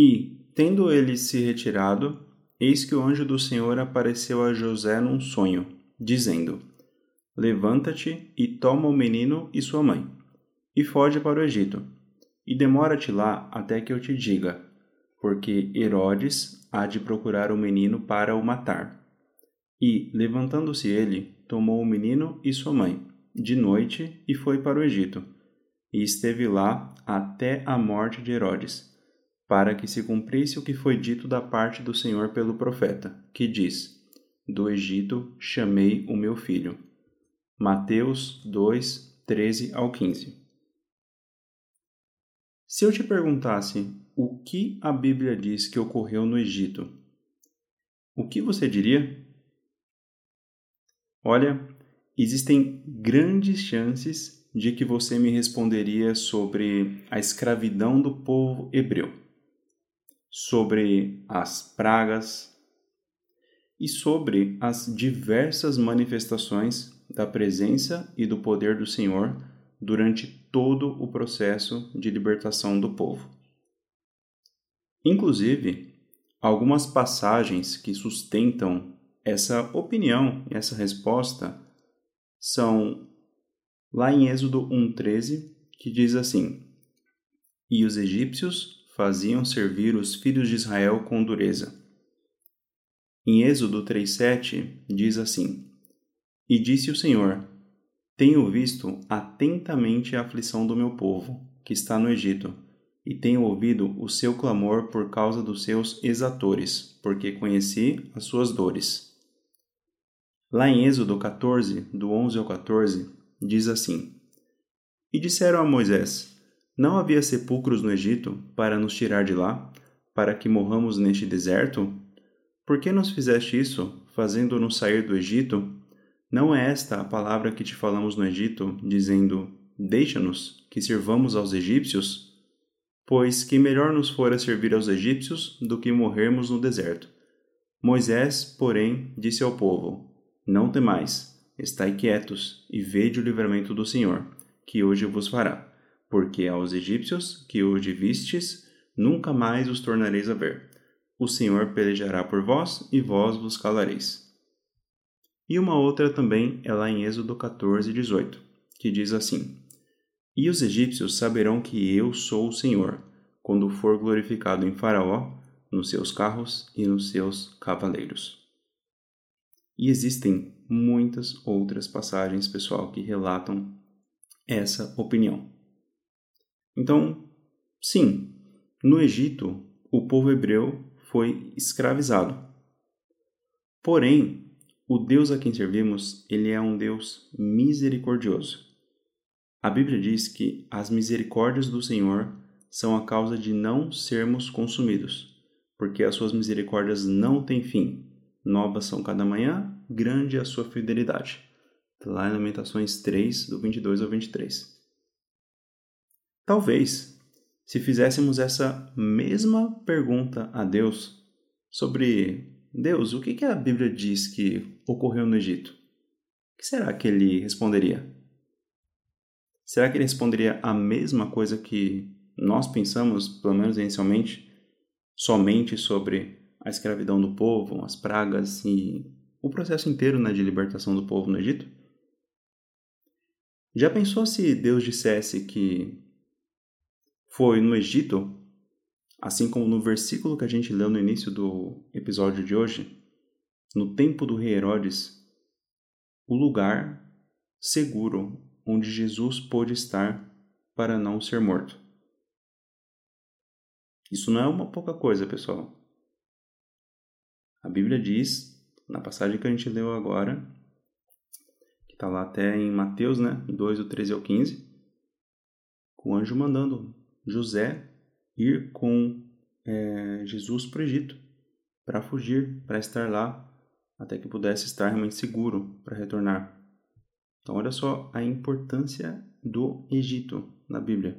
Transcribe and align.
E, 0.00 0.46
tendo 0.54 0.92
ele 0.92 1.16
se 1.16 1.40
retirado, 1.40 2.24
eis 2.60 2.84
que 2.84 2.94
o 2.94 3.02
anjo 3.02 3.24
do 3.24 3.36
Senhor 3.36 3.80
apareceu 3.80 4.44
a 4.44 4.54
José 4.54 5.00
num 5.00 5.20
sonho, 5.20 5.66
dizendo: 5.98 6.62
Levanta-te 7.36 8.32
e 8.38 8.46
toma 8.46 8.86
o 8.86 8.92
menino 8.92 9.50
e 9.52 9.60
sua 9.60 9.82
mãe, 9.82 10.08
e 10.76 10.84
foge 10.84 11.18
para 11.18 11.40
o 11.40 11.42
Egito, 11.42 11.84
e 12.46 12.56
demora-te 12.56 13.10
lá 13.10 13.50
até 13.52 13.80
que 13.80 13.92
eu 13.92 13.98
te 13.98 14.16
diga, 14.16 14.64
porque 15.20 15.72
Herodes 15.74 16.68
há 16.70 16.86
de 16.86 17.00
procurar 17.00 17.50
o 17.50 17.56
menino 17.56 17.98
para 17.98 18.36
o 18.36 18.44
matar. 18.44 19.04
E, 19.82 20.12
levantando-se 20.14 20.86
ele, 20.86 21.34
tomou 21.48 21.82
o 21.82 21.84
menino 21.84 22.40
e 22.44 22.52
sua 22.52 22.72
mãe, 22.72 23.04
de 23.34 23.56
noite, 23.56 24.22
e 24.28 24.34
foi 24.36 24.62
para 24.62 24.78
o 24.78 24.82
Egito, 24.84 25.24
e 25.92 26.04
esteve 26.04 26.46
lá 26.46 26.94
até 27.04 27.64
a 27.66 27.76
morte 27.76 28.22
de 28.22 28.30
Herodes, 28.30 28.96
para 29.48 29.74
que 29.74 29.88
se 29.88 30.02
cumprisse 30.02 30.58
o 30.58 30.62
que 30.62 30.74
foi 30.74 30.96
dito 31.00 31.26
da 31.26 31.40
parte 31.40 31.82
do 31.82 31.94
Senhor 31.94 32.28
pelo 32.34 32.54
profeta, 32.54 33.18
que 33.32 33.48
diz: 33.48 33.98
Do 34.46 34.68
Egito 34.68 35.34
chamei 35.38 36.04
o 36.06 36.14
meu 36.14 36.36
filho. 36.36 36.78
Mateus 37.58 38.44
2, 38.44 39.22
13 39.26 39.74
ao 39.74 39.90
15. 39.90 40.36
Se 42.68 42.84
eu 42.84 42.92
te 42.92 43.02
perguntasse 43.02 43.90
o 44.14 44.38
que 44.44 44.78
a 44.82 44.92
Bíblia 44.92 45.34
diz 45.34 45.66
que 45.66 45.78
ocorreu 45.78 46.26
no 46.26 46.38
Egito, 46.38 46.92
o 48.14 48.28
que 48.28 48.42
você 48.42 48.68
diria? 48.68 49.26
Olha, 51.24 51.66
existem 52.16 52.82
grandes 52.86 53.60
chances 53.60 54.46
de 54.54 54.72
que 54.72 54.84
você 54.84 55.18
me 55.18 55.30
responderia 55.30 56.14
sobre 56.14 57.02
a 57.10 57.18
escravidão 57.18 58.00
do 58.00 58.16
povo 58.16 58.68
hebreu, 58.72 59.27
sobre 60.40 61.24
as 61.28 61.62
pragas 61.62 62.56
e 63.78 63.88
sobre 63.88 64.56
as 64.60 64.86
diversas 64.86 65.76
manifestações 65.76 66.96
da 67.10 67.26
presença 67.26 68.14
e 68.16 68.24
do 68.24 68.38
poder 68.38 68.78
do 68.78 68.86
Senhor 68.86 69.36
durante 69.80 70.28
todo 70.52 70.90
o 71.02 71.10
processo 71.10 71.90
de 71.92 72.08
libertação 72.08 72.78
do 72.78 72.94
povo. 72.94 73.28
Inclusive, 75.04 75.92
algumas 76.40 76.86
passagens 76.86 77.76
que 77.76 77.92
sustentam 77.92 78.96
essa 79.24 79.62
opinião 79.76 80.46
essa 80.50 80.76
resposta 80.76 81.60
são 82.38 83.08
lá 83.92 84.12
em 84.12 84.28
Êxodo 84.28 84.68
1,13, 84.68 85.52
que 85.72 85.90
diz 85.90 86.14
assim: 86.14 86.62
E 87.68 87.84
os 87.84 87.96
egípcios 87.96 88.77
faziam 88.98 89.46
servir 89.46 89.96
os 89.96 90.14
filhos 90.14 90.50
de 90.50 90.56
Israel 90.56 91.04
com 91.04 91.24
dureza. 91.24 91.82
Em 93.26 93.44
Êxodo 93.44 93.82
3,7 93.82 94.84
diz 94.86 95.16
assim: 95.16 95.68
e 96.48 96.58
disse 96.58 96.90
o 96.90 96.96
Senhor: 96.96 97.46
Tenho 98.16 98.50
visto 98.50 99.00
atentamente 99.08 100.16
a 100.16 100.22
aflição 100.22 100.66
do 100.66 100.74
meu 100.74 100.96
povo, 100.96 101.46
que 101.64 101.74
está 101.74 101.98
no 101.98 102.08
Egito, 102.08 102.54
e 103.04 103.14
tenho 103.14 103.42
ouvido 103.42 103.94
o 104.02 104.08
seu 104.08 104.34
clamor 104.34 104.88
por 104.88 105.10
causa 105.10 105.42
dos 105.42 105.62
seus 105.62 106.02
exatores, 106.02 106.98
porque 107.02 107.32
conheci 107.32 108.10
as 108.14 108.24
suas 108.24 108.52
dores. 108.52 109.14
Lá 110.50 110.68
em 110.68 110.86
Êxodo 110.86 111.18
14, 111.18 111.82
do 111.92 112.10
11 112.10 112.38
ao 112.38 112.46
14, 112.46 113.10
diz 113.42 113.68
assim: 113.68 114.14
E 115.12 115.20
disseram 115.20 115.60
a 115.60 115.64
Moisés: 115.64 116.37
Não 116.78 116.96
havia 116.96 117.20
sepulcros 117.20 117.82
no 117.82 117.90
Egito 117.90 118.38
para 118.54 118.78
nos 118.78 118.94
tirar 118.94 119.24
de 119.24 119.34
lá, 119.34 119.72
para 120.14 120.32
que 120.32 120.48
morramos 120.48 120.96
neste 120.96 121.26
deserto? 121.26 121.92
Por 122.64 122.78
que 122.78 122.92
nos 122.92 123.10
fizeste 123.10 123.58
isso, 123.58 124.00
fazendo-nos 124.14 124.76
sair 124.76 125.02
do 125.02 125.16
Egito 125.16 125.76
não 126.30 126.54
é 126.54 126.70
esta 126.70 127.00
a 127.00 127.04
palavra 127.04 127.50
que 127.50 127.64
te 127.64 127.74
falamos 127.74 128.14
no 128.14 128.26
Egito, 128.26 128.78
dizendo: 128.82 129.50
Deixa-nos 129.78 130.66
que 130.70 130.80
sirvamos 130.80 131.34
aos 131.34 131.54
egípcios? 131.54 132.34
Pois 133.06 133.42
que 133.42 133.58
melhor 133.58 133.92
nos 133.92 134.10
fora 134.10 134.38
servir 134.38 134.74
aos 134.74 134.88
egípcios 134.88 135.58
do 135.62 135.78
que 135.78 135.90
morrermos 135.90 136.50
no 136.50 136.60
deserto. 136.60 137.08
Moisés, 137.82 138.44
porém, 138.44 139.14
disse 139.16 139.42
ao 139.42 139.56
povo: 139.56 140.14
Não 140.46 140.70
temais, 140.70 141.34
estai 141.58 141.96
quietos 141.96 142.66
e 142.70 142.82
vede 142.82 143.18
o 143.18 143.22
livramento 143.22 143.74
do 143.74 143.86
Senhor, 143.86 144.26
que 144.66 144.84
hoje 144.84 145.06
vos 145.06 145.28
fará. 145.28 145.67
Porque 146.08 146.46
aos 146.46 146.72
egípcios 146.72 147.44
que 147.48 147.62
hoje 147.62 147.92
vistes, 147.92 148.66
nunca 148.96 149.32
mais 149.32 149.68
os 149.68 149.80
tornareis 149.80 150.28
a 150.28 150.34
ver. 150.34 150.70
O 151.18 151.28
Senhor 151.28 151.74
pelejará 151.74 152.24
por 152.24 152.42
vós 152.42 152.88
e 152.92 153.00
vós 153.00 153.36
vos 153.36 153.56
calareis. 153.56 154.28
E 155.48 155.58
uma 155.58 155.78
outra 155.78 156.12
também 156.12 156.60
é 156.62 156.72
lá 156.72 156.90
em 156.90 157.04
Êxodo 157.04 157.34
14, 157.34 157.92
18, 157.92 158.40
que 158.78 158.90
diz 158.90 159.12
assim: 159.12 159.58
E 160.36 160.48
os 160.48 160.62
egípcios 160.62 161.16
saberão 161.16 161.60
que 161.60 161.94
eu 161.94 162.12
sou 162.12 162.48
o 162.48 162.52
Senhor, 162.52 163.02
quando 163.42 163.70
for 163.70 163.98
glorificado 163.98 164.66
em 164.66 164.74
Faraó, 164.74 165.32
nos 165.70 165.90
seus 165.90 166.12
carros 166.12 166.70
e 166.76 166.86
nos 166.86 167.10
seus 167.10 167.56
cavaleiros. 167.60 168.46
E 169.78 169.88
existem 169.88 170.54
muitas 170.68 171.46
outras 171.46 171.86
passagens, 171.88 172.46
pessoal, 172.46 172.92
que 172.92 173.00
relatam 173.00 173.74
essa 174.46 174.94
opinião. 174.96 175.57
Então, 176.78 177.28
sim, 177.82 178.32
no 178.84 179.00
Egito, 179.00 179.66
o 179.90 180.06
povo 180.06 180.30
hebreu 180.30 180.84
foi 181.10 181.52
escravizado. 181.56 182.38
Porém, 183.82 184.52
o 184.86 184.96
Deus 184.96 185.32
a 185.32 185.38
quem 185.38 185.52
servimos, 185.52 186.24
ele 186.30 186.50
é 186.50 186.60
um 186.60 186.78
Deus 186.78 187.28
misericordioso. 187.36 188.64
A 189.60 189.68
Bíblia 189.68 190.00
diz 190.00 190.28
que 190.28 190.68
as 190.70 190.88
misericórdias 190.88 191.68
do 191.68 191.82
Senhor 191.82 192.32
são 192.70 192.96
a 192.96 193.04
causa 193.04 193.36
de 193.36 193.52
não 193.52 193.90
sermos 193.90 194.48
consumidos, 194.48 195.36
porque 195.76 196.04
as 196.04 196.14
suas 196.14 196.32
misericórdias 196.32 197.04
não 197.04 197.42
têm 197.42 197.60
fim. 197.60 198.06
Novas 198.44 198.84
são 198.84 199.02
cada 199.02 199.24
manhã, 199.24 199.76
grande 199.90 200.36
é 200.36 200.40
a 200.40 200.44
sua 200.44 200.64
fidelidade. 200.64 201.42
Lá 202.06 202.28
em 202.28 202.32
Lamentações 202.32 203.02
3, 203.02 203.48
do 203.48 203.60
22 203.60 204.00
ao 204.00 204.08
23. 204.08 204.77
Talvez, 206.48 207.20
se 207.66 207.78
fizéssemos 207.78 208.38
essa 208.38 208.90
mesma 208.96 209.70
pergunta 209.84 210.48
a 210.54 210.64
Deus 210.64 211.22
sobre 211.68 212.56
Deus, 212.72 213.12
o 213.12 213.20
que, 213.20 213.44
a 213.44 213.54
Bíblia 213.54 213.92
diz 213.92 214.28
que 214.28 214.80
ocorreu 214.86 215.26
no 215.26 215.36
Egito? 215.36 215.72
O 215.72 216.56
que 216.56 216.64
será 216.64 216.90
que 216.94 217.06
ele 217.06 217.40
responderia? 217.40 218.02
Será 219.62 219.90
que 219.90 219.98
ele 219.98 220.04
responderia 220.04 220.58
a 220.62 220.72
mesma 220.72 221.30
coisa 221.30 221.58
que 221.58 222.16
nós 222.34 222.66
pensamos, 222.66 223.28
pelo 223.28 223.52
menos 223.52 223.76
inicialmente, 223.76 224.50
somente 225.14 225.76
sobre 225.76 226.38
a 226.64 226.70
escravidão 226.70 227.20
do 227.20 227.34
povo, 227.34 227.84
as 227.84 227.94
pragas 227.94 228.64
e 228.64 229.04
o 229.42 229.50
processo 229.50 229.90
inteiro 229.90 230.18
né, 230.18 230.32
de 230.32 230.42
libertação 230.42 230.96
do 230.96 231.06
povo 231.06 231.30
no 231.30 231.38
Egito? 231.38 231.68
Já 233.76 233.90
pensou 233.90 234.24
se 234.24 234.54
Deus 234.54 234.82
dissesse 234.82 235.44
que 235.44 236.07
foi 237.38 237.60
no 237.60 237.76
Egito 237.76 238.34
Assim 239.20 239.50
como 239.50 239.66
no 239.66 239.80
versículo 239.80 240.38
que 240.38 240.44
a 240.44 240.48
gente 240.48 240.72
leu 240.72 240.88
no 240.88 240.98
início 240.98 241.30
do 241.30 241.84
episódio 241.92 242.44
de 242.44 242.54
hoje, 242.54 243.02
no 243.74 243.96
tempo 243.96 244.24
do 244.24 244.36
rei 244.36 244.54
Herodes, 244.54 245.28
o 246.24 246.36
lugar 246.36 247.04
seguro 247.60 248.40
onde 248.64 248.88
Jesus 248.88 249.40
pôde 249.40 249.72
estar 249.72 250.32
para 250.76 250.96
não 250.96 251.20
ser 251.20 251.40
morto. 251.40 251.80
Isso 254.10 254.30
não 254.30 254.40
é 254.40 254.46
uma 254.46 254.70
pouca 254.70 254.94
coisa, 254.94 255.26
pessoal. 255.26 255.76
A 257.60 257.68
Bíblia 257.68 258.00
diz, 258.00 258.64
na 258.88 259.00
passagem 259.00 259.38
que 259.38 259.48
a 259.48 259.50
gente 259.50 259.68
leu 259.68 259.92
agora, 259.92 260.48
que 261.88 261.94
está 261.94 262.06
lá 262.06 262.22
até 262.22 262.56
em 262.56 262.70
Mateus, 262.70 263.18
né, 263.18 263.32
2, 263.48 263.78
do 263.78 263.88
13 263.88 264.12
ao 264.12 264.22
15, 264.22 264.64
com 265.96 266.10
o 266.10 266.14
anjo 266.14 266.36
mandando 266.36 266.97
José 267.28 267.88
ir 268.36 268.72
com 268.72 269.24
é, 269.66 270.22
Jesus 270.24 270.66
para 270.66 270.80
o 270.80 270.82
Egito, 270.82 271.18
para 271.84 272.02
fugir, 272.02 272.62
para 272.66 272.78
estar 272.78 273.10
lá, 273.10 273.44
até 273.98 274.16
que 274.16 274.28
pudesse 274.28 274.66
estar 274.66 274.88
realmente 274.88 275.14
seguro 275.14 275.80
para 275.84 275.96
retornar. 275.96 276.56
Então, 277.42 277.56
olha 277.56 277.70
só 277.70 278.10
a 278.14 278.22
importância 278.22 279.24
do 279.42 279.86
Egito 279.90 280.52
na 280.68 280.80
Bíblia, 280.80 281.18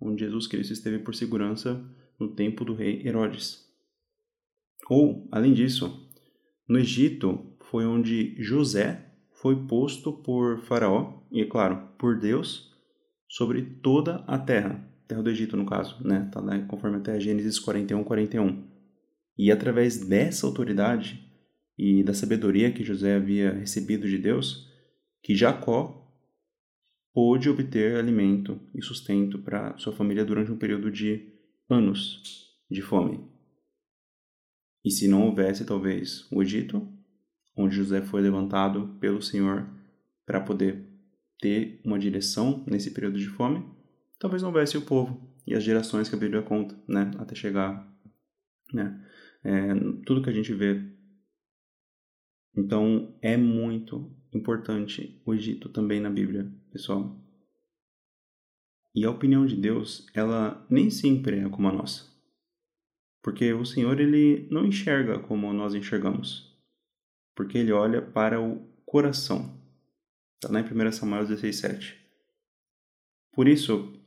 onde 0.00 0.24
Jesus 0.24 0.46
Cristo 0.46 0.72
esteve 0.72 0.98
por 0.98 1.14
segurança 1.14 1.82
no 2.18 2.34
tempo 2.34 2.64
do 2.64 2.74
rei 2.74 3.06
Herodes. 3.06 3.66
Ou, 4.88 5.28
além 5.30 5.54
disso, 5.54 6.10
no 6.68 6.78
Egito 6.78 7.56
foi 7.70 7.86
onde 7.86 8.34
José 8.42 9.06
foi 9.40 9.66
posto 9.66 10.12
por 10.12 10.60
Faraó, 10.62 11.22
e 11.30 11.40
é 11.40 11.46
claro, 11.46 11.88
por 11.96 12.18
Deus, 12.18 12.74
sobre 13.28 13.62
toda 13.62 14.16
a 14.26 14.38
terra 14.38 14.89
terra 15.10 15.22
do 15.22 15.30
Egito, 15.30 15.56
no 15.56 15.66
caso, 15.66 15.96
né? 16.06 16.28
Tá 16.32 16.40
lá 16.40 16.58
conforme 16.66 16.98
até 16.98 17.18
Gênesis 17.18 17.58
41, 17.58 18.04
41. 18.04 18.64
E 19.36 19.50
através 19.50 19.98
dessa 20.06 20.46
autoridade 20.46 21.28
e 21.76 22.04
da 22.04 22.14
sabedoria 22.14 22.72
que 22.72 22.84
José 22.84 23.16
havia 23.16 23.52
recebido 23.52 24.08
de 24.08 24.18
Deus, 24.18 24.70
que 25.22 25.34
Jacó 25.34 25.96
pôde 27.12 27.48
obter 27.48 27.96
alimento 27.96 28.60
e 28.72 28.82
sustento 28.82 29.40
para 29.40 29.76
sua 29.78 29.92
família 29.92 30.24
durante 30.24 30.52
um 30.52 30.56
período 30.56 30.90
de 30.90 31.32
anos 31.68 32.22
de 32.70 32.80
fome. 32.80 33.28
E 34.84 34.90
se 34.90 35.08
não 35.08 35.26
houvesse, 35.26 35.64
talvez, 35.64 36.30
o 36.30 36.40
Egito, 36.40 36.86
onde 37.56 37.74
José 37.74 38.00
foi 38.00 38.20
levantado 38.20 38.96
pelo 39.00 39.20
Senhor 39.20 39.68
para 40.24 40.40
poder 40.40 40.86
ter 41.40 41.80
uma 41.84 41.98
direção 41.98 42.64
nesse 42.66 42.92
período 42.92 43.18
de 43.18 43.26
fome, 43.26 43.79
talvez 44.20 44.42
não 44.42 44.50
houvesse 44.50 44.76
o 44.78 44.82
povo 44.82 45.34
e 45.46 45.54
as 45.54 45.64
gerações 45.64 46.08
que 46.08 46.14
a 46.14 46.18
Bíblia 46.18 46.42
conta, 46.42 46.78
né, 46.86 47.10
até 47.18 47.34
chegar, 47.34 47.90
né, 48.72 49.04
é, 49.42 49.74
tudo 50.06 50.22
que 50.22 50.30
a 50.30 50.32
gente 50.32 50.52
vê. 50.54 50.80
Então, 52.54 53.18
é 53.22 53.36
muito 53.36 54.14
importante 54.32 55.20
o 55.24 55.34
Egito 55.34 55.68
também 55.68 55.98
na 55.98 56.10
Bíblia, 56.10 56.52
pessoal. 56.70 57.18
E 58.94 59.04
a 59.04 59.10
opinião 59.10 59.46
de 59.46 59.56
Deus, 59.56 60.06
ela 60.14 60.66
nem 60.68 60.90
sempre 60.90 61.38
é 61.38 61.48
como 61.48 61.68
a 61.68 61.72
nossa. 61.72 62.10
Porque 63.22 63.52
o 63.52 63.64
Senhor, 63.64 64.00
ele 64.00 64.48
não 64.50 64.66
enxerga 64.66 65.18
como 65.18 65.52
nós 65.52 65.74
enxergamos. 65.74 66.58
Porque 67.36 67.56
ele 67.56 67.72
olha 67.72 68.02
para 68.02 68.40
o 68.40 68.58
coração. 68.84 69.56
Está 70.36 70.52
lá 70.52 70.60
em 70.60 70.64
1 70.64 70.92
Samuel 70.92 71.26
16, 71.26 71.56
7. 71.56 72.00
Por 73.32 73.46
isso, 73.46 73.99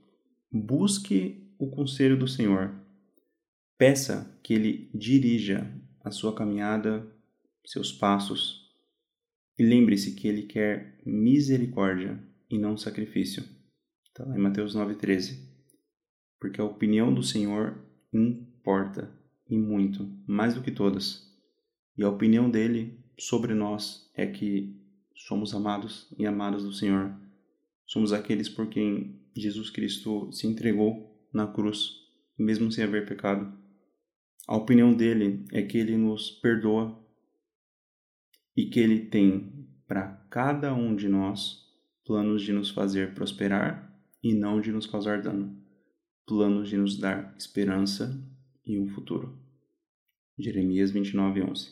busque 0.53 1.51
o 1.57 1.67
conselho 1.71 2.17
do 2.17 2.27
Senhor. 2.27 2.71
Peça 3.75 4.39
que 4.43 4.53
ele 4.53 4.91
dirija 4.93 5.67
a 6.01 6.11
sua 6.11 6.35
caminhada, 6.35 7.11
seus 7.65 7.91
passos. 7.91 8.71
E 9.57 9.63
lembre-se 9.63 10.13
que 10.13 10.27
ele 10.27 10.43
quer 10.43 11.01
misericórdia 11.03 12.21
e 12.49 12.59
não 12.59 12.77
sacrifício. 12.77 13.43
Está 14.05 14.25
lá 14.25 14.35
em 14.35 14.41
Mateus 14.41 14.75
9,13. 14.75 15.39
Porque 16.39 16.61
a 16.61 16.65
opinião 16.65 17.11
do 17.11 17.23
Senhor 17.23 17.83
importa 18.13 19.11
e 19.49 19.57
muito, 19.57 20.07
mais 20.27 20.53
do 20.53 20.61
que 20.61 20.71
todas. 20.71 21.27
E 21.97 22.03
a 22.03 22.09
opinião 22.09 22.49
dele 22.49 22.99
sobre 23.17 23.55
nós 23.55 24.11
é 24.13 24.27
que 24.27 24.79
somos 25.15 25.53
amados 25.55 26.13
e 26.17 26.27
amadas 26.27 26.63
do 26.63 26.73
Senhor. 26.73 27.15
Somos 27.87 28.13
aqueles 28.13 28.49
por 28.49 28.67
quem 28.67 29.22
Jesus 29.35 29.69
Cristo 29.69 30.31
se 30.31 30.47
entregou 30.47 31.27
na 31.33 31.47
cruz, 31.47 31.91
mesmo 32.37 32.71
sem 32.71 32.83
haver 32.83 33.05
pecado. 33.05 33.51
A 34.47 34.55
opinião 34.55 34.93
dele 34.93 35.45
é 35.51 35.61
que 35.61 35.77
ele 35.77 35.97
nos 35.97 36.29
perdoa 36.29 37.01
e 38.55 38.65
que 38.65 38.79
ele 38.79 38.99
tem 38.99 39.67
para 39.87 40.07
cada 40.29 40.73
um 40.73 40.95
de 40.95 41.07
nós 41.07 41.63
planos 42.05 42.41
de 42.41 42.51
nos 42.51 42.69
fazer 42.69 43.13
prosperar 43.13 43.91
e 44.21 44.33
não 44.33 44.59
de 44.59 44.71
nos 44.71 44.85
causar 44.85 45.21
dano, 45.21 45.57
planos 46.25 46.69
de 46.69 46.77
nos 46.77 46.97
dar 46.97 47.33
esperança 47.37 48.21
e 48.65 48.79
um 48.79 48.87
futuro. 48.87 49.37
Jeremias 50.37 50.91
29, 50.91 51.43
11. 51.43 51.71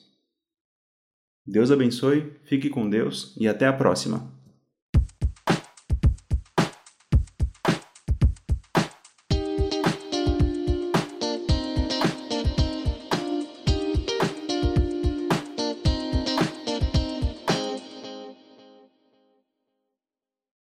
Deus 1.46 1.72
abençoe, 1.72 2.31
fique 2.44 2.69
com 2.69 2.90
Deus 2.90 3.36
e 3.40 3.48
até 3.48 3.66
a 3.66 3.74
próxima! 3.74 4.31